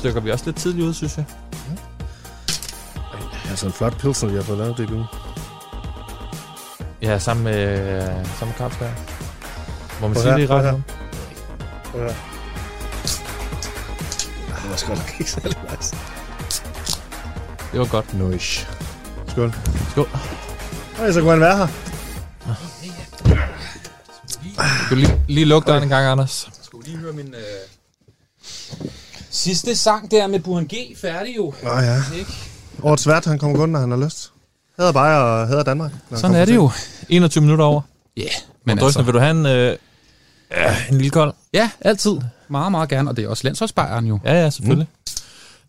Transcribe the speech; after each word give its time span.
så 0.00 0.04
rundstykker 0.04 0.20
vi 0.20 0.30
også 0.30 0.44
lidt 0.44 0.56
tidligt 0.56 0.86
ud, 0.86 0.94
synes 0.94 1.16
jeg. 1.16 1.24
Altså 3.50 3.66
en 3.66 3.72
flot 3.72 3.98
pilsner, 3.98 4.30
vi 4.30 4.36
har 4.36 4.42
fået 4.42 4.58
lavet 4.58 4.76
det 4.78 4.90
nu. 4.90 5.04
Ja, 7.02 7.18
sammen 7.18 7.44
med, 7.44 7.98
sammen 8.38 8.48
med 8.48 8.54
Carlsberg. 8.58 8.90
Må 10.00 10.08
man 10.08 10.16
sige 10.16 10.32
det 10.32 10.40
i 10.40 10.46
radioen? 10.46 10.84
Ja. 11.94 12.00
Det 14.62 14.70
var 14.70 14.76
sgu 14.76 14.94
nok 14.94 15.14
ikke 15.18 15.30
særlig 15.30 15.56
nice. 15.70 15.96
Det 17.72 17.80
var 17.80 17.86
godt. 17.86 18.14
Noish. 18.14 18.66
Skål. 19.28 19.54
Skål. 19.90 20.08
Ej, 20.98 21.12
så 21.12 21.20
kunne 21.20 21.30
han 21.30 21.40
være 21.40 21.56
her. 21.56 21.66
Du 24.90 24.94
lige, 24.94 25.20
lige 25.28 25.44
lukke 25.44 25.66
døren 25.66 25.82
en 25.82 25.88
gang, 25.88 26.06
Anders. 26.06 26.48
Skal 26.62 26.78
vi 26.78 26.84
lige 26.84 26.98
høre 26.98 27.12
min... 27.12 27.34
Øh... 27.34 27.42
Sidste 29.40 29.76
sang 29.76 30.10
der 30.10 30.26
med 30.26 30.40
Burhan 30.40 30.66
G. 30.66 30.74
Færdig 30.96 31.36
jo. 31.36 31.54
Nå 31.62 31.70
ja. 31.70 32.02
Ikke? 32.18 32.32
Årets 32.82 33.06
vært, 33.06 33.24
han 33.24 33.38
kommer 33.38 33.56
kun, 33.56 33.68
når 33.68 33.80
han 33.80 33.90
har 33.90 33.98
lyst. 33.98 34.32
Hader 34.78 34.92
Bayer 34.92 35.16
og 35.16 35.48
hader 35.48 35.62
Danmark. 35.62 35.92
når 35.92 35.98
han 36.10 36.18
Sådan 36.18 36.36
er 36.36 36.44
det 36.44 36.54
jo. 36.54 36.70
21 37.08 37.42
minutter 37.42 37.64
over. 37.64 37.80
Ja, 38.16 38.22
yeah, 38.22 38.30
Men 38.64 38.78
Drøsner, 38.78 38.86
altså... 38.86 39.02
vil 39.02 39.14
du 39.14 39.18
have 39.18 39.30
en, 39.30 39.46
øh, 39.46 39.76
ja, 40.50 40.76
en 40.90 40.94
lille 40.94 41.10
kold? 41.10 41.34
Ja, 41.52 41.70
altid. 41.80 42.18
Meget, 42.48 42.70
meget 42.70 42.88
gerne. 42.88 43.10
Og 43.10 43.16
det 43.16 43.24
er 43.24 43.28
også 43.28 43.44
landsholdsbejeren 43.44 44.06
jo. 44.06 44.18
Ja, 44.24 44.32
ja, 44.32 44.50
selvfølgelig. 44.50 44.88
Mm. 44.90 45.12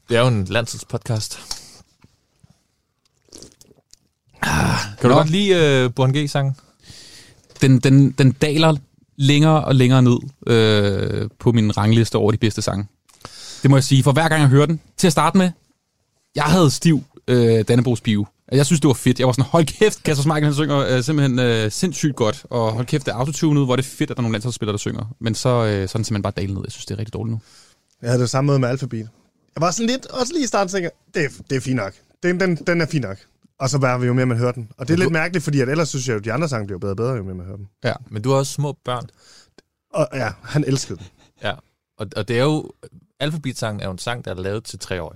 Det 0.10 0.18
er 0.18 0.22
jo 0.22 0.28
en 0.28 0.46
landsholdspodcast. 0.46 1.40
Ah, 4.42 4.80
kan 5.02 5.10
du 5.10 5.16
godt 5.16 5.30
lide 5.30 5.50
øh, 5.50 5.92
Burhan 5.94 6.14
G-sangen? 6.16 6.56
Den, 7.62 7.80
den, 7.80 8.12
den 8.12 8.32
daler 8.32 8.76
længere 9.16 9.64
og 9.64 9.76
længere 9.76 10.02
ned 10.02 10.18
øh, 10.48 11.30
på 11.40 11.52
min 11.52 11.78
rangliste 11.78 12.16
over 12.16 12.32
de 12.32 12.38
bedste 12.38 12.62
sange. 12.62 12.88
Det 13.62 13.70
må 13.70 13.78
jeg 13.78 13.84
sige. 13.84 14.04
For 14.04 14.12
hver 14.12 14.30
gang 14.30 14.42
jeg 14.42 14.50
hører 14.50 14.66
den, 14.66 14.82
til 14.98 15.08
at 15.08 15.12
starte 15.12 15.38
med, 15.38 15.52
jeg 16.36 16.44
havde 16.44 16.72
stiv 16.72 17.04
øh, 17.28 17.66
Dannebrogs 17.68 18.02
bio. 18.02 18.26
Jeg 18.52 18.66
synes, 18.66 18.80
det 18.82 18.88
var 18.88 18.94
fedt. 18.94 19.20
Jeg 19.20 19.28
var 19.28 19.34
sådan, 19.34 19.46
hold 19.46 19.66
kæft, 19.66 20.04
Kasper 20.04 20.22
Schmeichel, 20.22 20.46
han 20.46 20.54
synger 20.54 20.78
øh, 20.78 21.04
simpelthen 21.04 21.40
øh, 21.40 21.72
sindssygt 21.72 22.16
godt. 22.16 22.46
Og 22.50 22.72
hold 22.72 22.86
kæft, 22.86 23.06
det 23.06 23.12
er 23.12 23.16
autotunet, 23.16 23.66
hvor 23.66 23.76
det 23.76 23.86
er 23.86 23.90
fedt, 23.90 24.12
at 24.12 24.18
der 24.18 24.22
er 24.22 24.24
nogle 24.24 24.34
landsholdsspillere, 24.34 24.74
der 24.74 24.78
synger. 24.78 25.16
Men 25.20 25.36
så, 25.36 25.50
øh, 25.50 25.64
så 25.64 25.70
er 25.70 25.78
den 25.78 25.88
simpelthen 25.88 26.22
bare 26.22 26.34
dalet 26.38 26.54
ned. 26.54 26.62
Jeg 26.66 26.72
synes, 26.72 26.86
det 26.86 26.96
er 26.96 27.00
rigtig 27.00 27.14
dårligt 27.14 27.32
nu. 27.32 27.42
Jeg 28.02 28.10
havde 28.10 28.22
det 28.22 28.30
samme 28.30 28.48
møde 28.48 28.60
med 28.60 28.70
Alphabet. 28.70 29.10
Jeg 29.56 29.62
var 29.62 29.72
sådan 29.72 29.88
lidt, 29.88 30.06
også 30.06 30.34
lige 30.34 30.44
i 30.44 30.48
starten 30.48 30.72
tænker, 30.72 30.90
det 31.14 31.26
er, 31.26 31.30
det 31.50 31.56
er 31.56 31.62
fint 31.62 31.76
nok. 31.76 31.94
Den, 32.24 32.40
den, 32.40 32.56
den 32.56 32.82
er 32.82 32.86
fint 32.86 33.04
nok. 33.04 33.18
Og 33.60 33.70
så 33.70 33.78
var 33.78 33.98
vi 33.98 34.08
jo 34.08 34.14
mere, 34.14 34.26
man 34.26 34.38
hører 34.38 34.52
den. 34.52 34.70
Og 34.78 34.88
det 34.88 34.94
er 34.94 34.98
lidt 34.98 35.12
mærkeligt, 35.12 35.44
fordi 35.44 35.62
at 35.62 35.70
ellers 35.70 35.90
synes 35.90 36.08
jeg 36.08 36.14
jo, 36.14 36.20
at 36.20 36.26
de 36.26 36.34
andre 36.34 36.50
sange 36.50 36.68
bliver 36.68 36.80
bedre 36.80 36.92
og 36.92 36.98
bedre, 36.98 37.14
jo 37.14 37.24
mere 37.24 37.36
man 37.36 37.46
hører 37.46 37.58
dem. 37.58 37.68
Ja. 37.84 37.94
Men 38.10 38.22
du 38.22 38.30
har 38.30 38.38
også 38.38 38.54
små 38.54 38.78
børn. 38.86 39.10
Og 39.94 40.08
ja, 40.14 40.30
han 40.44 40.64
elskede 40.64 40.98
den. 40.98 41.08
Ja. 41.44 41.54
Og, 41.98 42.08
og 42.16 42.28
det 42.28 42.40
er 42.40 42.44
jo... 42.44 42.72
Alphabet-sangen 43.22 43.82
er 43.82 43.86
jo 43.86 43.92
en 43.92 43.98
sang, 43.98 44.26
der 44.26 44.32
er 44.32 44.42
lavet 44.42 44.64
til 44.64 44.80
tre 44.80 45.02
år. 45.02 45.16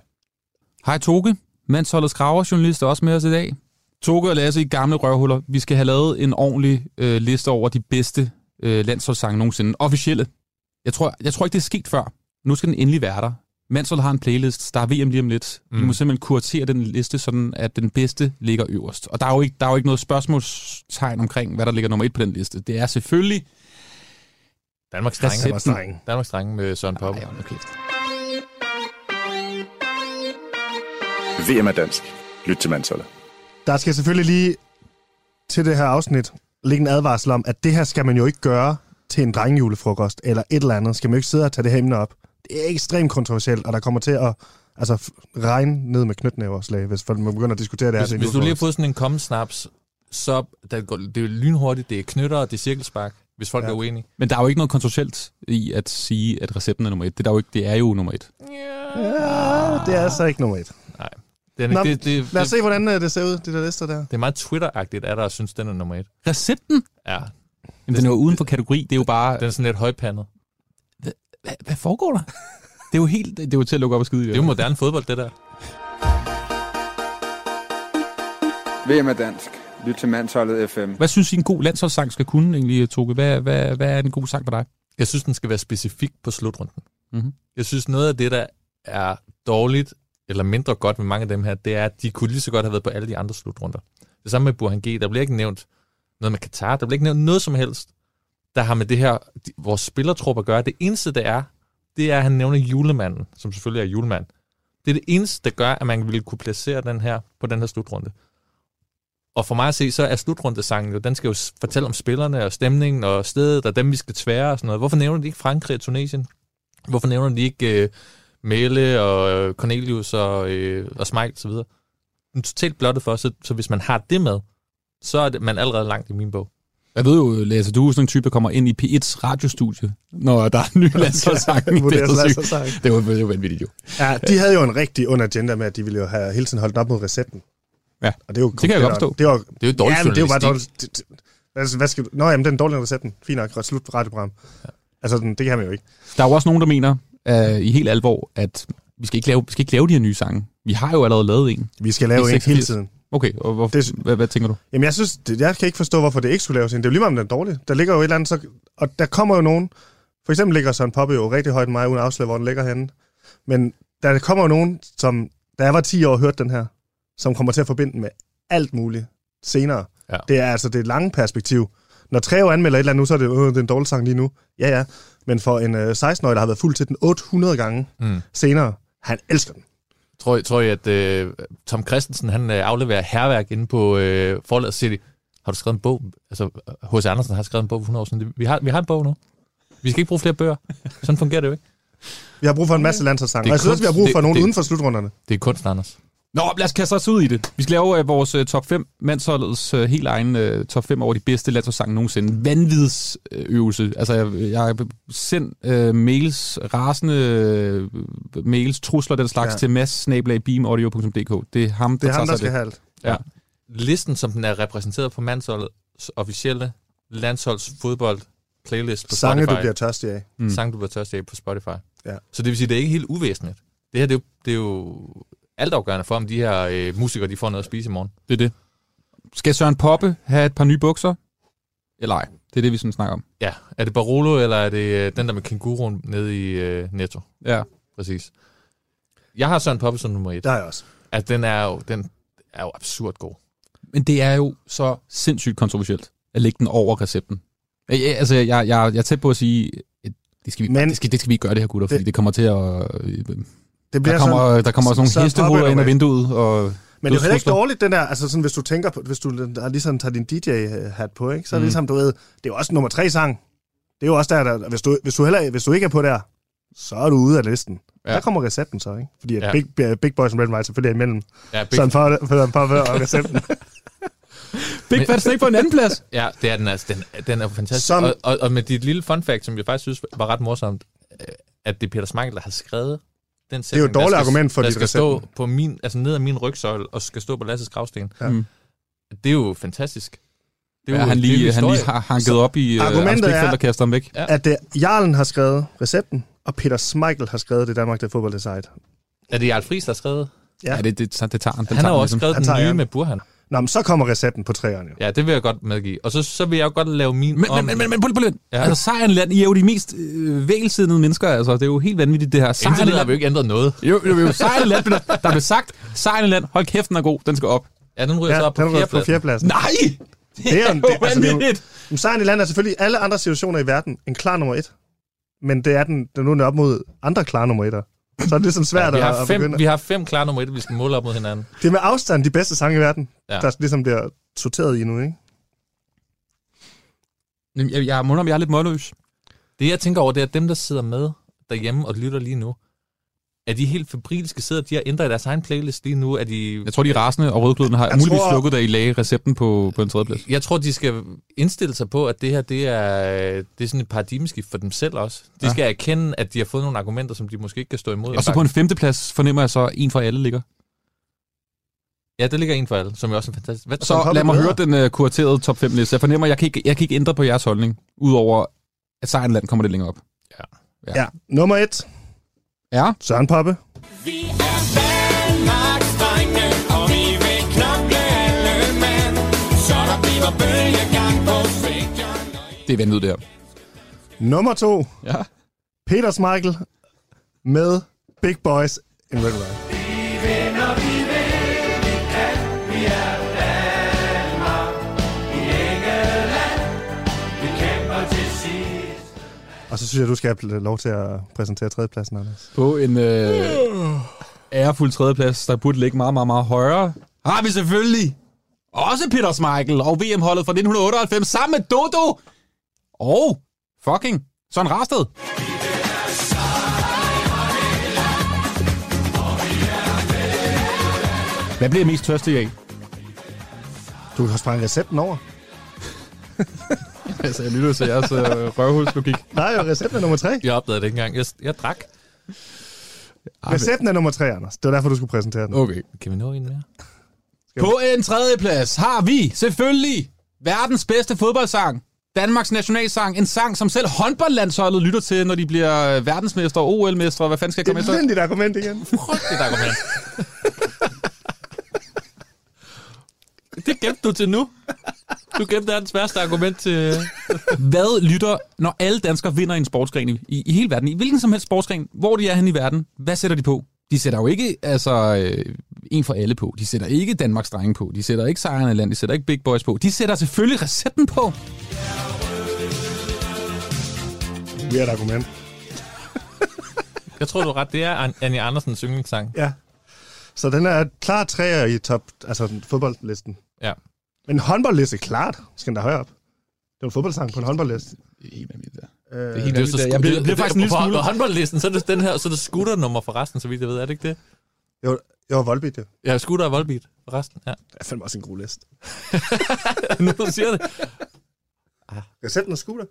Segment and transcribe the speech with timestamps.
[0.86, 1.36] Hej Toge,
[1.67, 3.53] Mandsholdets graverjournalist er også med os i dag.
[4.02, 5.42] Toge og Lasse i gamle røvhuller.
[5.47, 8.31] Vi skal have lavet en ordentlig øh, liste over de bedste
[8.64, 9.73] øh, landsholdssange nogensinde.
[9.80, 10.25] Officielle.
[10.86, 12.14] Jeg tror, jeg tror ikke, det er sket før.
[12.47, 13.31] Nu skal den endelig være der.
[13.70, 15.62] Manshold har en playlist, der er VM lige om lidt.
[15.72, 15.81] Mm.
[15.81, 19.08] Vi må simpelthen kuratere den liste, sådan at den bedste ligger øverst.
[19.08, 21.90] Og der er jo ikke, der er jo ikke noget spørgsmålstegn omkring, hvad der ligger
[21.90, 22.59] nummer et på den liste.
[22.59, 23.46] Det er selvfølgelig...
[24.91, 25.51] Danmarks drenge.
[25.51, 26.01] var streng.
[26.07, 27.19] Danmarks drenge med Søren Poppe.
[27.22, 27.84] Ej, hold
[31.40, 32.03] VM er dansk.
[32.46, 33.06] Lyt til mandsholdet.
[33.68, 34.56] Der skal selvfølgelig lige
[35.50, 38.40] til det her afsnit ligge en advarsel om, at det her skal man jo ikke
[38.40, 38.78] gøre
[39.09, 40.95] til en drengejulefrokost eller et eller andet.
[40.95, 42.13] Skal man jo ikke sidde og tage det her emne op.
[42.50, 44.34] Det er ekstremt kontroversielt, og der kommer til at
[44.78, 48.07] altså, regne ned med knytnæverslag, hvis folk man begynder at diskutere det her.
[48.07, 49.68] Hvis, hvis du lige har fået sådan en kommensnaps,
[50.12, 53.63] så der går, det er lynhurtigt, det er knytter, og det er cirkelspark, hvis folk
[53.66, 53.69] Ja.
[53.69, 54.06] er uenige.
[54.19, 57.18] Men der er jo ikke noget kontroversielt i at sige, at recepten er nummer et.
[57.18, 58.29] Det er, der jo ikke, det er jo nummer et.
[58.41, 60.72] Ja, det er så ikke nummer et.
[61.58, 63.54] Det er, Nå, det, det, Lad os det, se, hvordan øh, det ser ud, de
[63.54, 63.98] der lister der.
[64.00, 66.08] det er meget Twitter-agtigt, at der synes, den er nummer et.
[66.28, 66.84] Recepten?
[67.08, 67.20] Ja,
[67.88, 68.82] Jamen, den er jo uden for kategori.
[68.82, 69.38] Det er jo bare...
[69.38, 70.26] den er sådan lidt højpandet.
[71.00, 72.20] Hvad, hvad foregår der?
[72.92, 73.38] Det er jo helt...
[73.38, 74.26] Det er jo til at lukke op og skide i.
[74.28, 75.30] Det er jo moderne fodbold, det der.
[78.88, 79.50] VM er dansk.
[79.88, 80.92] Lyt til mandsholdet FM.
[80.92, 83.14] Hvad synes I, en god landsholdssang skal kunne egentlig, Toge?
[83.14, 84.66] Hvad, hvad, hvad er en god sang for dig?
[84.98, 86.84] Jeg synes, den skal være specifik på slutrunden.
[87.14, 87.34] Mhm.
[87.58, 88.46] Jeg synes, noget af det, der
[88.86, 89.16] er
[89.48, 89.94] dårligt,
[90.30, 92.52] eller mindre godt med mange af dem her, det er, at de kunne lige så
[92.52, 93.80] godt have været på alle de andre slutrunder.
[94.24, 95.02] Det samme med Burhan G.
[95.02, 95.68] Der bliver ikke nævnt
[96.22, 96.75] noget med Katar.
[96.75, 97.90] Der bliver ikke nævnt noget som helst,
[98.56, 100.62] der har med det her, de, vores spillertrup at gøre.
[100.62, 101.44] Det eneste, det er,
[101.97, 104.25] det er, at han nævner julemanden, som selvfølgelig er julemand.
[104.86, 107.59] Det er det eneste, der gør, at man ville kunne placere den her på den
[107.59, 108.12] her slutrunde.
[109.36, 112.46] Og for mig at se, så er slutrundesangen jo, den skal jo fortælle om spillerne
[112.46, 114.80] og stemningen og stedet og dem, vi skal tvære og sådan noget.
[114.80, 116.28] Hvorfor nævner de ikke Frankrig og Tunesien?
[116.88, 117.90] Hvorfor nævner de ikke øh,
[118.45, 121.63] Mæle og øh, Cornelius og, øh, og Smile og så videre?
[122.33, 124.39] Den er totalt blottet for, så, så hvis man har det med,
[125.01, 126.50] så er det, man allerede langt i min bog.
[126.95, 129.94] Jeg ved jo, Lasse, du er sådan en type, der kommer ind i P1's radiostudie,
[130.11, 131.66] når der er en ny landsholdssang.
[131.66, 132.23] det, Vurderes er så sygt.
[132.38, 132.83] landsholdssang.
[132.83, 133.67] det var det var vanvittigt jo.
[134.00, 136.45] Ja, de havde jo en rigtig ond agenda med, at de ville jo have hele
[136.45, 137.41] tiden holdt op mod recepten.
[138.03, 139.16] Ja, og det, er jo det kan jeg godt forstå.
[139.17, 140.69] Det var, Det er jo dårlig ja, men det er jo bare dårligt.
[140.81, 141.06] Det- det-
[141.57, 142.09] Altså, hvad skal du...
[142.13, 143.13] Nå, jamen, den dårlige recepten.
[143.23, 144.31] Fint nok, slut på radioprogram.
[144.63, 144.69] Ja.
[145.03, 145.83] Altså, den- det kan man jo ikke.
[146.17, 146.95] Der er jo også nogen, der mener
[147.30, 148.66] uh, i helt alvor, at
[148.97, 150.45] vi skal, ikke lave, vi skal ikke lave de her nye sange.
[150.66, 151.69] Vi har jo allerede lavet en.
[151.81, 152.66] Vi skal lave en hele 86.
[152.66, 152.89] tiden.
[153.12, 154.56] Okay, og hvor, Det- hvad, hvad tænker du?
[154.74, 156.77] Jamen, jeg synes, det, jeg kan ikke forstå, hvorfor det ikke skulle laves en.
[156.77, 157.57] Det er jo lige meget, om den er dårlig.
[157.68, 158.39] Der ligger jo et eller andet, så,
[158.77, 159.69] og der kommer jo nogen.
[160.25, 162.68] For eksempel ligger Søren Poppe jo rigtig højt mig, uden at afsløre, hvor den ligger
[162.68, 162.88] henne.
[163.48, 163.74] Men
[164.04, 165.30] der kommer jo nogen, som,
[165.60, 166.66] da jeg var 10 år og hørte den her,
[167.18, 168.10] som kommer til at forbinde den med
[168.50, 169.06] alt muligt
[169.44, 169.86] senere.
[170.12, 170.18] Ja.
[170.27, 171.69] Det er altså det lange perspektiv.
[172.12, 173.88] Når Treo anmelder et eller andet nu, så er det, øh, det er en dårlig
[173.88, 174.31] sang lige nu.
[174.60, 174.83] Ja, ja.
[175.27, 178.22] Men for en øh, 16-årig, der har været fuld til den 800 gange Mm.
[178.33, 178.74] senere,
[179.04, 179.63] han elsker den.
[180.19, 181.33] Tror, tror I, at øh,
[181.66, 184.95] Tom Christensen han øh, afleverer herværk inde på øh, forladet City?
[185.45, 186.01] Har du skrevet en bog?
[186.31, 186.50] Altså,
[186.94, 187.06] H.C.
[187.06, 188.33] Andersen har skrevet en bog for 100 år siden.
[188.38, 189.16] Vi har, vi har en bog nu.
[189.81, 190.56] Vi skal ikke bruge flere bøger.
[191.04, 191.63] Sådan fungerer det jo ikke.
[192.42, 193.51] Vi har brug for en masse landsholdssange.
[193.51, 195.10] Jeg synes også, vi har brug for det- nogen det- uden for slutrunderne.
[195.30, 195.98] Det er kunst, Anders.
[196.36, 197.54] Nå, lad os kaste os ud i det.
[197.58, 201.02] Vi skal lave uh, vores uh, top 5, mandsholdets uh, helt egen uh, top 5
[201.02, 202.46] over de bedste landsholdssange nogensinde.
[202.46, 203.94] Vanvidsøvelse.
[203.98, 207.90] Altså, jeg, jeg har sendt uh, mails, rasende
[208.36, 209.58] uh, mails, trusler den slags Ja.
[209.58, 211.46] til mads-beamaudio.dk.
[211.54, 212.82] Det er ham, der Det er ham, der skal af have alt.
[213.04, 213.16] Ja.
[213.70, 216.72] Listen, som den er repræsenteret på mandsholdets officielle
[217.12, 218.20] landsholds fodbold
[218.68, 219.56] playlist på Sange, Spotify.
[219.56, 220.24] du bliver tørstig af.
[220.40, 220.44] Mm.
[220.46, 220.52] mm.
[220.52, 221.68] sang, du bliver tørstig af på Spotify.
[222.06, 222.16] Ja.
[222.34, 223.58] Så det vil sige, det er ikke helt uvæsentligt.
[223.94, 224.98] Det her, det er jo, det er jo
[225.57, 228.10] altafgørende for, om de her øh, musikere, de får noget at spise i morgen.
[228.28, 228.52] Det er det.
[229.36, 231.13] Skal Søren Poppe have et par nye bukser?
[232.00, 232.25] Eller ej?
[232.54, 233.24] Det er det, vi sådan snakker om.
[233.42, 236.90] Ja, er det Barolo, eller er det øh, den der med kænguruen nede i øh,
[236.94, 237.19] Netto?
[237.46, 237.63] Ja.
[237.96, 238.31] Præcis.
[239.38, 240.44] Jeg har Søren Poppe som nummer et.
[240.44, 240.84] Der er jeg også.
[241.12, 242.10] Altså, den er jo, den
[242.54, 243.34] er jo absurd god.
[243.94, 247.42] Men det er jo så sindssygt kontroversielt at lægge den over recepten.
[247.90, 249.72] Jeg, jeg- altså, jeg, jeg, jeg er tæt på at sige,
[250.04, 250.12] at
[250.46, 251.98] det skal vi, Men- det skal, det skal vi ikke gøre det her, gutter, fordi
[251.98, 252.56] Det- det kommer til at...
[253.95, 256.33] øh, Det bliver Der kommer, der kommer sådan så nogle hestehoveder ind ad er vinduet,
[256.33, 258.89] og Men det er jo heller ikke dårligt, den der, altså sådan, hvis du tænker
[258.89, 261.50] på, hvis du der ligesom tager din DJ-hat på, ikke?
[261.50, 261.65] så er det Mm.
[261.65, 262.13] ligesom, du ved, det
[262.44, 263.39] er jo også nummer tre sang.
[264.00, 265.89] Det er jo også der, der hvis, du, hvis, du heller, hvis du ikke er
[265.89, 266.19] på der,
[266.75, 267.80] så er du ude af listen.
[268.07, 268.13] Ja.
[268.13, 269.07] Der kommer recepten så, ikke?
[269.19, 269.51] Fordi Ja.
[269.51, 269.65] Big,
[270.01, 271.21] Big Boys and Red White selvfølgelig er imellem.
[271.53, 273.39] Ja, Big, Sådan for, for, for, for og recepten.
[274.89, 276.03] Big Fat Snake på en anden plads.
[276.13, 276.86] ja det er den altså.
[276.94, 277.88] Den, den er fantastisk.
[277.88, 280.39] Som- Og, og, og, med dit lille fun fact, som jeg faktisk synes var ret
[280.41, 280.83] morsomt,
[281.21, 281.25] øh,
[281.65, 283.00] at det er Peter Smeichel, der har skrevet
[283.51, 285.80] den er jo sætning, et dårligt skal, argument for der dit skal stå på min,
[285.83, 288.13] altså ned ad min rygsøjle, og skal stå på Lasses gravsten.
[288.21, 288.30] Ja.
[288.30, 288.45] Mm.
[289.24, 290.18] Det er jo fantastisk.
[290.88, 293.36] Det er Ja, jo han det lige, han lige har hanket op i uh, argumentet
[293.36, 294.12] er- og kaster ham væk.
[294.15, 294.25] Ja.
[294.33, 298.33] At det, Jarlen har skrevet recepten, og Peter Smeichel har skrevet det Danmark, der fodbold
[298.33, 298.69] det sejt.
[299.30, 300.30] Er det Jarl Friis, der har skrevet?
[300.63, 300.75] Ja.
[300.75, 301.65] Ja, det, det, det, det tager han.
[301.65, 302.19] Den Han har tager jo også ligesom.
[302.33, 303.19] skrevet Han den nye med Burhan.
[303.51, 304.95] Nå, men så kommer recepten på træerne jo.
[305.06, 306.00] Ja, det vil jeg godt medgive.
[306.03, 307.65] Og så, så vil jeg jo godt lave min Men, om...
[307.65, 308.62] men, men, men, men, men, Ja.
[308.63, 311.53] altså Sejrenland, I er jo de mest øh, vægelsindede mennesker, altså.
[311.53, 312.47] Det er jo helt vanvittigt, det her.
[312.47, 313.74] Videre har Sejrenland, vi jo ikke ændret noget.
[313.83, 317.19] jo, jo, jo, Sejrenland, blev der, der blev sagt, Sejrenland, hold kæft, den er god,
[317.25, 317.65] den skal op.
[317.97, 319.50] Ja, den ryger ja, så op på den ryger på fjerdepladsen.
[319.50, 319.98] fjerdepladsen.
[319.98, 319.98] Nej!
[320.38, 321.63] Det er jo, det, altså, det er jo, vanvittigt.
[321.89, 324.71] Men sejren i land er selvfølgelig alle andre situationer i verden en klar nummer et.
[325.41, 327.81] Men det er den, den nu er op mod andre klar nummer etter.
[328.19, 329.57] Så er det ligesom Ja, svært vi, at, har at fem, begynde.
[329.57, 331.47] vi har fem klare nummer et, vi skal måle op mod hinanden.
[331.62, 333.35] Det er med afstand de bedste sange i verden, Ja.
[333.35, 333.41] ja.
[333.41, 335.15] der ligesom bliver sorteret i nu, ikke?
[337.56, 338.94] Jeg, jeg må om, jeg er lidt målløs.
[339.59, 341.09] Det jeg tænker over, det er, at dem, der sidder med
[341.50, 342.56] derhjemme og lytter lige nu,
[343.47, 346.13] er de helt febrilske sidder, de har ændret deres egen playlist lige nu?
[346.13, 348.57] Er de, Jeg tror, de er rasende, og rødgløden har Jeg muligvis tror- slukket, da
[348.57, 350.27] I lagde recepten på, på en tredjeplads.
[350.27, 351.03] jeg tror, de skal
[351.38, 354.71] indstille sig på, at det her det er, det er sådan et paradigmeskift for dem
[354.71, 355.24] selv også.
[355.42, 355.51] De Ja.
[355.51, 358.15] skal erkende, at de har fået nogle argumenter, som de måske ikke kan stå imod.
[358.15, 360.41] Og så på en femteplads fornemmer jeg så, at en for alle ligger.
[362.19, 363.68] Ja, der ligger en for alle, som jo også er fantastisk.
[363.68, 364.44] Hvad, Så lad mig bedre.
[364.44, 365.94] høre den uh, kuraterede top 5 liste.
[365.94, 368.45] Jeg fornemmer, at jeg kan ikke, jeg kan ikke ændre på jeres holdning, udover
[369.01, 369.98] at Sejrenland kommer det længere op.
[370.39, 370.44] Ja.
[370.88, 371.01] Ja.
[371.01, 371.06] ja.
[371.30, 371.88] Nummer et,
[372.73, 373.56] Ja, Søren Poppe.
[374.06, 376.45] Vi er Danmarks drenge,
[376.77, 379.15] og vi vil knokle alle mand.
[379.67, 382.41] Så der bliver bølgegang på stadion.
[382.67, 383.27] det er vanvittigt det her.
[384.19, 385.15] Nummer to, Ja.
[385.88, 386.57] Peter Smeichel
[387.45, 387.81] med
[388.21, 388.79] Big Boys
[389.13, 389.75] in Red and
[399.75, 402.51] Og så synes jeg, du skal have lov til at præsentere tredjepladsen, Anders.
[402.56, 404.00] På en øh,
[404.54, 406.94] ærefuld tredjeplads, der burde ligge meget, meget, meget højere,
[407.25, 408.17] har vi selvfølgelig
[408.74, 412.20] også Peter Schmeichel og VM-holdet fra 1998 sammen med Dodo
[413.00, 413.39] og
[413.84, 415.05] fucking Søren Rasted.
[421.58, 422.50] Hvad bliver mest tørstig af?
[424.17, 425.17] Du kan sprænge recepten over.
[427.24, 428.19] Altså, jeg lytter til jeres øh,
[428.57, 429.15] røvhulslogik.
[429.33, 430.39] Nej, jo, recepten er nummer tre.
[430.43, 431.15] Jeg opdagede det ikke engang.
[431.15, 431.77] Jeg, jeg drak.
[433.47, 434.57] Recepten er nummer tre, Anders.
[434.57, 435.53] Det var derfor, du skulle præsentere den.
[435.55, 435.81] Okay.
[436.01, 436.62] Kan vi nå en mere?
[437.59, 440.09] På en tredje plads har vi selvfølgelig
[440.43, 441.83] verdens bedste fodboldsang.
[442.15, 443.17] Danmarks nationalsang.
[443.17, 447.27] En sang, som selv håndboldlandsholdet lytter til, når de bliver øh, verdensmester og OL-mestre.
[447.27, 448.15] Hvad fanden skal jeg Det komme er efter?
[448.15, 448.85] et argument igen.
[448.85, 449.77] Frygteligt argument.
[453.65, 454.50] det gemte du til nu.
[455.39, 456.96] Du gemte verdens værste argument til...
[457.60, 460.88] Hvad lytter, når alle danskere vinder i en sportsgren i, i, hele verden?
[460.88, 463.63] I hvilken som helst sportsgren, hvor de er hen i verden, hvad sætter de på?
[463.92, 465.56] De sætter jo ikke altså, øh,
[465.92, 466.56] en for alle på.
[466.60, 467.92] De sætter ikke Danmarks drenge på.
[467.96, 468.89] De sætter ikke sejrende land.
[468.92, 469.77] De sætter ikke Big Boys på.
[469.82, 471.34] De sætter selvfølgelig recepten på.
[474.72, 475.27] Weird argument.
[477.20, 477.72] Jeg tror, du er ret.
[477.72, 479.32] Det er An- Annie Andersens yndlingssang.
[479.38, 479.51] Ja.
[480.36, 483.38] Så den er klar træer i top, altså den fodboldlisten.
[483.62, 483.74] Ja.
[484.27, 486.08] Men en håndboldliste, klart, skal den da højere op.
[486.08, 487.96] Det er en fodboldsang på en håndboldliste.
[488.22, 488.86] Det er helt vanvittigt.
[489.12, 489.94] Øh, Det er helt Det er vanvittigt.
[489.94, 490.94] Jeg bliver, det- det- faktisk en lille smule...
[490.94, 493.62] på håndboldlisten, så er det den her, så er det scooter-nummer for resten, så vidt
[493.62, 494.17] jeg ved, er det ikke det?
[494.86, 495.84] jo, Jeg var Volbeat, jo.
[496.05, 496.88] Ja, Scooter og Volbeat.
[497.13, 497.51] Resten, ja.
[497.51, 498.65] Det er fandme også en god liste.
[500.03, 500.62] nu du siger det.
[502.25, 502.86] Recepten og scooter.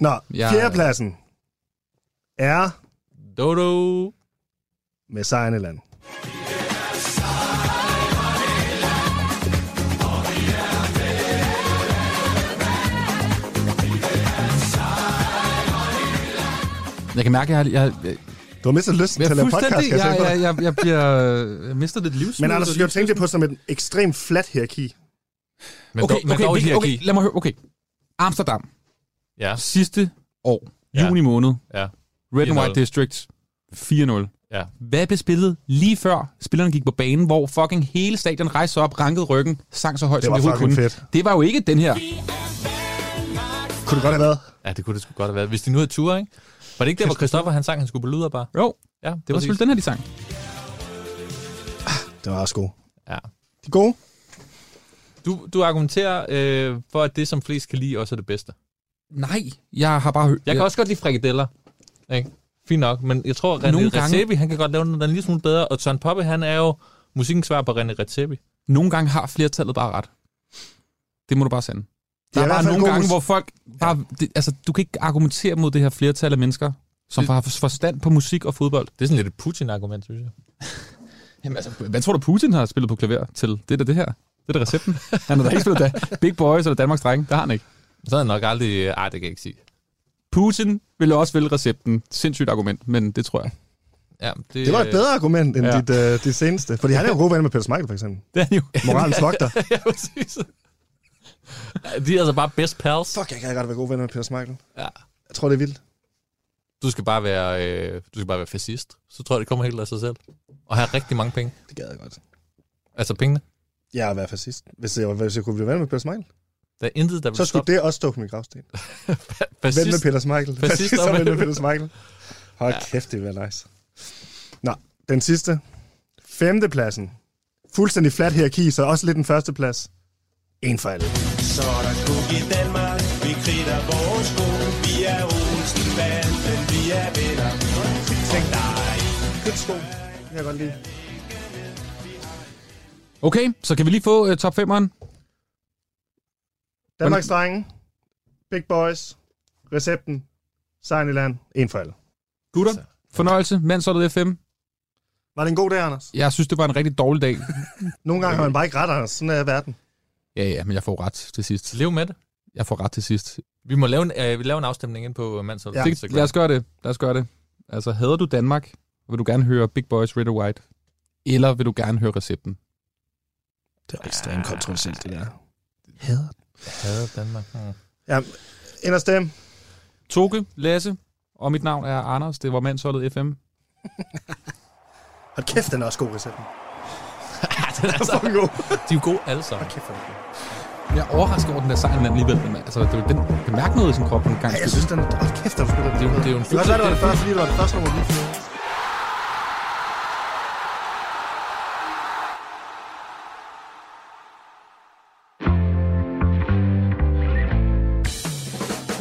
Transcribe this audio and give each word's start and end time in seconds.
Nå, 0.00 0.18
Jeg- 0.34 0.50
fjerdepladsen 0.50 1.16
er 2.38 2.70
Dodo. 3.36 4.12
med 5.08 5.24
sejren 5.24 5.54
Jeg 17.14 17.22
kan 17.22 17.32
mærke, 17.32 17.56
at 17.56 17.66
jeg, 17.66 17.72
jeg, 17.72 17.92
jeg, 18.04 18.16
Du 18.64 18.68
har 18.68 18.72
mistet 18.72 18.94
lysten 18.94 19.22
jeg, 19.22 19.28
til 19.28 19.32
at 19.32 19.36
lave 19.36 19.50
podcast, 19.50 19.88
kan 19.90 19.98
jeg, 19.98 20.16
jeg, 20.20 20.40
jeg, 20.40 20.40
jeg, 20.56 20.62
jeg, 20.62 20.76
bliver, 20.76 21.00
jeg 21.66 21.76
mister 21.76 22.00
lidt 22.00 22.14
livsmod. 22.16 22.48
Men 22.48 22.54
Anders, 22.54 22.68
du 22.68 22.74
skal 22.74 22.82
jo 22.84 22.88
tænke 22.90 23.08
det 23.12 23.16
på 23.16 23.26
som 23.26 23.42
et 23.42 23.56
ekstremt 23.68 24.16
flat 24.16 24.46
hierarki. 24.52 24.94
Men 25.94 26.04
Okay, 26.04 26.14
dog, 26.14 26.20
men 26.24 26.32
okay, 26.32 26.44
dog 26.44 26.50
okay, 26.50 26.60
okay, 26.60 26.64
hierarki. 26.88 26.98
lad 27.04 27.14
mig 27.14 27.22
høre. 27.22 27.32
Okay. 27.36 27.52
Amsterdam. 28.18 28.68
Ja, 29.40 29.56
Sidste 29.56 30.10
år. 30.44 30.68
Ja. 30.94 31.06
Juni 31.08 31.20
måned. 31.20 31.54
ja, 31.74 31.86
Red 32.36 32.48
and 32.48 32.58
4-0. 32.58 32.60
White 32.60 32.80
District. 32.80 33.26
4-0. 33.76 34.48
ja. 34.52 34.62
Hvad 34.80 35.06
blev 35.06 35.16
spillet 35.18 35.56
lige 35.66 35.96
før 35.96 36.34
spillerne 36.40 36.72
gik 36.72 36.84
på 36.84 36.90
banen, 36.98 37.26
hvor 37.26 37.46
fucking 37.46 37.88
hele 37.92 38.16
stadion 38.16 38.54
rejste 38.54 38.78
op, 38.78 39.00
rankede 39.00 39.24
ryggen, 39.24 39.60
sang 39.72 39.98
så 39.98 40.06
højt, 40.06 40.22
Det 40.22 40.26
som 40.26 40.32
var 40.32 40.38
de 40.38 40.42
overhovedet 40.48 40.76
kunne. 40.76 40.90
fedt. 40.90 41.04
Det 41.12 41.24
var 41.24 41.32
jo 41.32 41.40
ikke 41.40 41.60
den 41.60 41.78
her. 41.78 41.94
Kunne 43.86 43.94
det 43.96 44.02
godt 44.02 44.14
have 44.14 44.20
været? 44.20 44.38
Ja, 44.66 44.72
det 44.72 44.84
kunne 44.84 44.94
det 44.94 45.02
sgu 45.02 45.12
godt 45.14 45.28
have 45.28 45.34
været. 45.34 45.48
Hvis 45.48 45.62
de 45.62 45.70
nu 45.70 45.78
havde 45.78 45.86
tur, 45.90 46.16
ikke? 46.16 46.30
Var 46.78 46.84
det 46.84 46.90
ikke 46.90 47.00
der, 47.00 47.06
hvor 47.06 47.14
Christoffer 47.14 47.52
han 47.52 47.62
sang, 47.62 47.80
han 47.80 47.88
skulle 47.88 48.00
på 48.02 48.06
luderbar? 48.08 48.48
Jo, 48.56 48.74
Ja, 49.02 49.10
det 49.26 49.34
var 49.34 49.40
selvfølgelig 49.40 49.60
den 49.60 49.68
her, 49.68 49.74
de 49.74 49.82
sang. 49.82 50.00
Det 52.24 52.32
var 52.32 52.40
også 52.40 52.54
god. 52.54 52.68
Ja. 53.08 53.14
De 53.14 53.18
er 53.66 53.70
gode. 53.70 53.94
Du, 55.26 55.46
du 55.52 55.64
argumenterer 55.64 56.26
øh, 56.28 56.80
for, 56.92 57.02
at 57.02 57.16
det, 57.16 57.28
som 57.28 57.42
flest 57.42 57.68
kan 57.68 57.78
lide, 57.78 57.98
også 57.98 58.14
er 58.14 58.16
det 58.16 58.26
bedste. 58.26 58.52
Nej, 59.10 59.42
jeg 59.72 60.02
har 60.02 60.10
bare 60.10 60.28
hørt... 60.28 60.38
Jeg 60.46 60.54
kan 60.54 60.64
også 60.64 60.76
godt 60.76 60.88
lide 60.88 61.00
frikadeller. 61.00 61.46
Ikke? 62.12 62.30
Fint 62.68 62.80
nok, 62.80 63.02
men 63.02 63.22
jeg 63.24 63.36
tror, 63.36 63.58
René 63.58 63.70
Nogle 63.70 63.90
gange- 63.90 64.04
Redzepi, 64.16 64.34
han 64.34 64.48
kan 64.48 64.58
godt 64.58 64.72
lave 64.72 64.84
noget, 64.84 65.00
der 65.00 65.06
er 65.06 65.08
en 65.08 65.14
lille 65.14 65.24
smule 65.24 65.40
bedre. 65.40 65.68
Og 65.68 65.80
Søren 65.80 65.98
Poppe, 65.98 66.24
han 66.24 66.42
er 66.42 66.56
jo 66.56 66.74
musikkens 67.14 67.46
svar 67.46 67.62
på 67.62 67.72
René 67.72 67.92
Redzepi. 67.98 68.36
Nogle 68.68 68.90
gange 68.90 69.10
har 69.10 69.26
flertallet 69.26 69.74
bare 69.74 69.92
ret. 69.92 70.10
Det 71.28 71.36
må 71.38 71.44
du 71.44 71.50
bare 71.50 71.62
sende. 71.62 71.84
Det 72.34 72.40
Der 72.40 72.40
er 72.40 72.44
er 72.44 72.62
hvert 72.62 72.64
bare 72.64 72.72
nogle 72.72 72.84
gange, 72.86 73.00
mus- 73.00 73.10
hvor 73.10 73.20
folk 73.20 73.50
bare... 73.80 74.04
Det, 74.20 74.28
altså, 74.34 74.52
du 74.66 74.72
kan 74.72 74.82
ikke 74.82 75.02
argumentere 75.02 75.54
mod 75.54 75.70
det 75.70 75.80
her 75.80 75.88
flertal 75.90 76.32
af 76.32 76.38
mennesker, 76.38 76.72
som 77.10 77.24
Det- 77.26 77.34
har 77.34 77.40
forstand 77.40 78.00
på 78.00 78.10
musik 78.10 78.44
og 78.44 78.54
fodbold. 78.54 78.88
Det 78.98 79.04
er 79.04 79.08
sådan 79.08 79.16
lidt 79.16 79.26
et 79.26 79.34
Putin-argument, 79.34 80.04
synes 80.04 80.20
jeg. 80.22 80.68
Jamen 81.44 81.56
altså, 81.56 81.70
hvad 81.88 82.02
tror 82.02 82.12
du, 82.12 82.18
Putin 82.18 82.52
har 82.52 82.66
spillet 82.66 82.88
på 82.88 82.96
klaver 82.96 83.24
til? 83.34 83.48
Det 83.50 83.70
er 83.70 83.76
da 83.76 83.84
det 83.84 83.94
her. 83.94 84.04
Det 84.04 84.48
er 84.48 84.52
da 84.52 84.58
recepten. 84.60 84.96
Han 85.28 85.36
har 85.38 85.44
da 85.44 85.50
ikke 85.50 85.60
spillet 85.60 85.78
da. 85.80 86.16
Big 86.20 86.36
Boys 86.36 86.66
eller 86.66 86.74
Danmarks 86.74 87.02
Dreng. 87.02 87.28
Det 87.28 87.34
har 87.34 87.40
han 87.40 87.50
ikke. 87.50 87.64
Så 88.08 88.16
er 88.16 88.18
han 88.20 88.26
nok 88.26 88.42
aldrig... 88.44 88.86
Ej, 88.86 89.04
det 89.04 89.12
kan 89.12 89.22
jeg 89.22 89.30
ikke 89.30 89.42
sige. 89.42 89.54
Putin 90.32 90.80
ville 90.98 91.16
også 91.16 91.32
vælge 91.32 91.48
recepten. 91.48 92.02
Sindssygt 92.10 92.50
argument, 92.50 92.88
men 92.88 93.10
det 93.12 93.26
tror 93.26 93.42
jeg. 93.42 93.50
Ja, 94.22 94.32
det, 94.52 94.66
Det 94.66 94.72
var 94.72 94.80
et 94.80 94.90
bedre 94.90 95.14
argument 95.14 95.56
end 95.56 95.66
Ja. 95.66 95.74
ja. 95.74 95.80
dit, 95.80 96.14
uh, 96.20 96.24
dit 96.24 96.34
seneste. 96.34 96.76
Fordi 96.76 96.94
han 96.94 97.04
er 97.04 97.08
jo 97.08 97.16
god 97.16 97.30
ven 97.30 97.42
med 97.42 97.50
Peter 97.50 97.62
Smeichel, 97.62 97.86
for 97.86 97.92
eksempel. 97.94 98.20
Det 98.34 98.40
er 98.40 98.44
han 98.44 98.54
jo. 98.54 98.62
Moralens 98.92 99.22
vogter. 99.22 99.50
ja, 99.70 99.78
præcis. 99.90 100.38
De 102.06 102.14
er 102.14 102.18
altså 102.20 102.32
bare 102.32 102.50
best 102.56 102.78
pals. 102.78 103.14
Fuck, 103.14 103.30
jeg 103.32 103.40
kan 103.40 103.54
godt 103.54 103.68
være 103.68 103.76
god 103.76 103.88
ven 103.88 103.98
med 103.98 104.08
Peter 104.08 104.22
Smeichel. 104.22 104.56
Ja. 104.78 104.82
Jeg 105.28 105.34
tror, 105.34 105.48
det 105.48 105.54
er 105.54 105.58
vildt. 105.58 105.80
Du 106.82 106.90
skal 106.90 107.04
bare 107.04 107.22
være, 107.22 107.68
øh, 107.68 107.94
du 107.94 108.18
skal 108.18 108.26
bare 108.26 108.38
være 108.38 108.46
fascist. 108.46 108.92
Så 109.10 109.22
tror 109.22 109.36
jeg, 109.36 109.40
det 109.40 109.48
kommer 109.48 109.64
helt 109.64 109.80
af 109.80 109.88
sig 109.88 110.00
selv. 110.00 110.16
Og 110.66 110.76
have 110.76 110.86
rigtig 110.94 111.16
mange 111.16 111.32
penge. 111.32 111.52
Det 111.68 111.76
gad 111.76 111.88
jeg 111.88 111.98
godt. 111.98 112.18
Altså 112.98 113.14
pengene. 113.14 113.40
Jeg 113.94 114.10
er 114.10 114.14
være 114.14 114.28
fascist. 114.28 114.64
Hvis 114.78 114.98
jeg, 114.98 115.06
hvis 115.08 115.36
jeg 115.36 115.44
kunne 115.44 115.54
blive 115.54 115.66
ven 115.68 115.78
med 115.78 115.86
Peter 115.86 115.98
Smeichel, 115.98 116.24
Der 116.80 116.86
er 116.86 116.90
intet, 116.94 117.22
der 117.22 117.30
vil 117.30 117.36
så 117.36 117.44
skulle 117.44 117.58
stoppe 117.60 117.72
det 117.72 117.80
også 117.80 117.96
stå 117.96 118.10
på 118.10 118.20
min 118.20 118.28
gravsten. 118.28 118.62
Ven 119.62 119.86
med 119.90 120.02
Peter 120.02 120.18
Smeichel. 120.18 120.56
Fascist 120.58 120.92
og 120.98 121.14
ven 121.14 121.24
med. 121.24 121.36
Peter 121.36 121.54
Smeichel. 121.54 121.90
Hold 122.56 122.74
Ja. 122.74 122.80
kæft, 122.86 123.12
det 123.12 123.22
vil 123.22 123.34
være 123.34 123.46
nice. 123.46 123.66
Nå, 124.62 124.74
den 125.08 125.20
sidste. 125.20 125.60
Femtepladsen. 126.24 127.10
Fuldstændig 127.74 128.12
flat 128.12 128.32
hierarki, 128.32 128.70
så 128.70 128.82
også 128.82 129.06
lidt 129.06 129.16
den 129.16 129.24
første 129.24 129.52
plads. 129.52 129.90
En 130.68 130.78
for 130.78 130.88
alle. 130.94 131.06
Så 131.54 131.62
er 131.76 131.82
der 131.86 131.94
kug 132.06 132.22
i 132.38 132.40
Danmark, 132.56 133.00
vi 133.24 133.32
kritter 133.44 133.78
vores 133.90 134.26
sko. 134.32 134.46
Vi 134.84 134.94
er 135.12 135.22
Olsen 135.24 135.90
banden, 135.98 136.60
vi 136.72 136.80
er 137.00 137.08
venner. 137.18 137.50
Tænk 138.32 138.46
dig. 138.56 138.96
Købt 139.44 139.58
sko. 139.64 139.72
Det 139.72 140.28
kan 140.28 140.36
jeg 140.36 140.44
godt 140.44 140.56
lide. 140.56 140.74
Okay, 143.22 143.46
så 143.62 143.76
kan 143.76 143.86
vi 143.86 143.90
lige 143.90 144.02
få 144.02 144.30
uh, 144.30 144.36
top 144.36 144.58
5'eren. 144.58 144.84
Danmarks 147.00 147.28
drenge. 147.28 147.66
Big 148.50 148.64
Boys. 148.68 149.16
Recepten. 149.72 150.24
Sejren 150.82 151.08
i 151.08 151.12
land. 151.12 151.36
En 151.54 151.68
for 151.68 151.78
alle. 151.78 151.92
Gutter, 152.52 152.72
fornøjelse. 153.14 153.60
Mandsholdet 153.62 154.12
FM. 154.12 154.30
Var 155.36 155.44
det 155.44 155.50
en 155.50 155.56
god 155.56 155.70
dag, 155.70 155.80
Anders? 155.80 156.10
Jeg 156.14 156.32
synes, 156.32 156.48
det 156.48 156.58
var 156.58 156.64
en 156.64 156.76
rigtig 156.76 156.98
dårlig 156.98 157.22
dag. 157.22 157.36
Nogle 158.04 158.22
gange 158.22 158.36
har 158.36 158.42
man 158.42 158.52
bare 158.52 158.64
ikke 158.64 158.76
ret, 158.76 158.90
Anders. 158.90 159.10
Sådan 159.10 159.30
er 159.30 159.44
verden. 159.44 159.76
Ja, 160.36 160.44
ja, 160.44 160.64
men 160.64 160.74
jeg 160.74 160.82
får 160.82 161.00
ret 161.00 161.12
til 161.12 161.44
sidst. 161.44 161.74
Lev 161.74 161.92
med 161.92 162.06
det. 162.06 162.16
Jeg 162.54 162.66
får 162.66 162.80
ret 162.80 162.92
til 162.92 163.02
sidst. 163.02 163.40
Vi 163.64 163.74
må 163.74 163.86
lave 163.86 164.02
en, 164.02 164.12
øh, 164.18 164.38
vi 164.38 164.44
laver 164.44 164.58
en 164.58 164.64
afstemning 164.64 165.04
ind 165.04 165.14
på 165.14 165.42
Manshold. 165.42 165.74
Ja. 165.74 165.84
Det, 165.84 166.12
lad 166.12 166.22
os 166.22 166.32
gøre 166.32 166.48
det. 166.48 166.64
Lad 166.84 166.90
os 166.90 166.98
gøre 166.98 167.14
det. 167.14 167.26
Altså, 167.68 167.92
hader 167.92 168.16
du 168.16 168.24
Danmark? 168.24 168.72
Vil 169.08 169.18
du 169.18 169.24
gerne 169.26 169.44
høre 169.44 169.68
Big 169.68 169.86
Boys 169.88 170.16
Red 170.16 170.28
or 170.28 170.42
White? 170.42 170.62
Eller 171.26 171.54
vil 171.54 171.66
du 171.66 171.72
gerne 171.76 171.98
høre 171.98 172.10
recepten? 172.10 172.58
Det 173.90 173.98
er 174.00 174.06
ekstremt 174.06 174.46
kontroversielt, 174.46 175.02
det 175.02 175.12
der. 175.12 175.26
Hader 176.82 177.06
Danmark. 177.16 177.44
Hmm. 177.52 177.72
Ja, 178.08 178.20
ind 178.82 178.94
og 178.94 179.00
stemme. 179.00 179.30
Toge, 180.08 180.46
Lasse, 180.56 180.96
og 181.34 181.52
mit 181.52 181.62
navn 181.62 181.84
er 181.84 182.00
Anders. 182.00 182.38
Det 182.38 182.52
var 182.52 182.60
Mandsholdet 182.60 183.12
FM. 183.12 183.18
Hold 185.36 185.46
kæft, 185.46 185.72
den 185.72 185.82
er 185.82 185.86
også 185.86 185.98
god, 185.98 186.14
recepten. 186.14 186.44
Den 187.80 187.90
er 187.90 188.04
så 188.12 188.18
god. 188.22 188.48
De 188.88 188.94
er 188.94 188.98
jo 188.98 189.00
gode 189.02 189.18
alle 189.26 189.42
sammen. 189.42 189.66
Den 189.74 189.82
god. 189.88 190.96
Jeg 190.96 191.02
er 191.06 191.10
overrasket 191.16 191.50
over 191.52 191.60
den 191.60 191.70
der 191.70 191.76
sejr 191.76 192.06
alligevel. 192.10 192.36
Men, 192.54 192.56
altså, 192.56 192.80
det 192.80 193.04
den, 193.08 193.18
kan 193.44 193.52
mærke 193.62 193.76
noget 193.76 193.90
i 193.90 193.94
sin 193.98 194.04
krop 194.08 194.26
en 194.26 194.38
gang. 194.42 194.52
Ja, 194.54 194.60
jeg 194.60 194.70
synes, 194.70 194.86
den 194.86 194.98
er... 194.98 195.06
Hold 195.22 195.42
kæft, 195.42 195.56
der 195.58 195.64
spiller 195.66 195.90
den. 195.90 195.98
Det 196.00 196.16
er 196.16 196.22
det 196.22 196.26
er 196.26 196.30
jo 196.30 196.36
en 196.36 196.42
Det 196.42 196.50
kan 196.50 196.58
også 196.58 196.70
være, 196.72 196.78
det 196.78 196.86
var 196.88 196.94
det 196.96 197.02
første, 197.04 197.18
fordi 197.18 197.30
det 197.34 197.40
var 197.42 197.46
det 197.50 197.56
første 197.60 197.74
nummer, 197.76 197.90
vi 197.96 198.02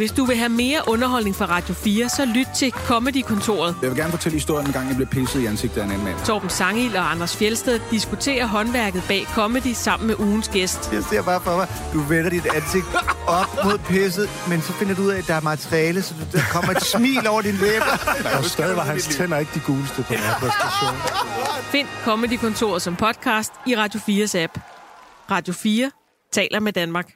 Hvis 0.04 0.12
du 0.12 0.26
vil 0.26 0.38
have 0.38 0.50
mere 0.50 0.82
underholdning 0.88 1.36
fra 1.36 1.46
Radio 1.46 1.74
4, 1.74 2.10
så 2.10 2.26
lyt 2.26 2.48
til 2.58 2.72
Comedy-kontoret. 2.72 3.76
Jeg 3.82 3.90
vil 3.90 3.98
gerne 3.98 4.12
fortælle 4.12 4.36
historien, 4.36 4.68
en 4.68 4.74
gang 4.74 4.88
jeg 4.88 4.96
blev 4.96 5.08
pisset 5.08 5.42
i 5.42 5.46
ansigtet 5.46 5.82
af 5.82 5.86
en 5.86 5.92
anden 5.92 6.06
mand. 6.06 6.18
Torben 6.26 6.50
Sangil 6.50 6.96
og 6.96 7.12
Anders 7.12 7.38
Fjelsted 7.38 7.80
diskuterer 7.92 8.46
håndværket 8.46 9.04
bag 9.08 9.26
comedy 9.36 9.74
sammen 9.74 10.08
med 10.08 10.20
ugens 10.20 10.48
gæst. 10.50 10.94
Jeg 10.94 11.04
ser 11.04 11.22
bare 11.24 11.42
for 11.42 11.56
mig, 11.56 11.68
du 11.94 12.00
vender 12.00 12.30
dit 12.30 12.46
ansigt 12.56 12.86
op 13.28 13.48
mod 13.64 13.78
pisset, 13.78 14.30
men 14.50 14.62
så 14.62 14.74
finder 14.74 14.96
du 14.96 15.02
ud 15.02 15.10
af, 15.10 15.18
at 15.18 15.28
der 15.28 15.34
er 15.34 15.42
materiale, 15.42 16.02
så 16.02 16.14
du- 16.14 16.38
der 16.38 16.44
kommer 16.52 16.72
et 16.72 16.84
smil 16.84 17.28
over 17.28 17.42
din 17.42 17.56
læber. 17.56 17.86
Og 18.38 18.44
stadig 18.46 18.76
var 18.78 18.84
hans 18.84 19.08
tænder 19.08 19.38
ikke 19.38 19.52
de 19.54 19.60
guleste 19.60 19.96
på 20.04 20.14
den 20.14 20.20
her 20.20 20.34
præstation. 20.34 20.96
Find 21.72 21.88
Comedy-kontoret 22.04 22.82
som 22.82 22.96
podcast 22.96 23.52
i 23.68 23.76
Radio 23.76 24.00
4's 24.00 24.38
app. 24.38 24.58
Radio 25.32 25.54
4 25.54 25.92
taler 26.34 26.60
med 26.60 26.74
Danmark. 26.74 27.08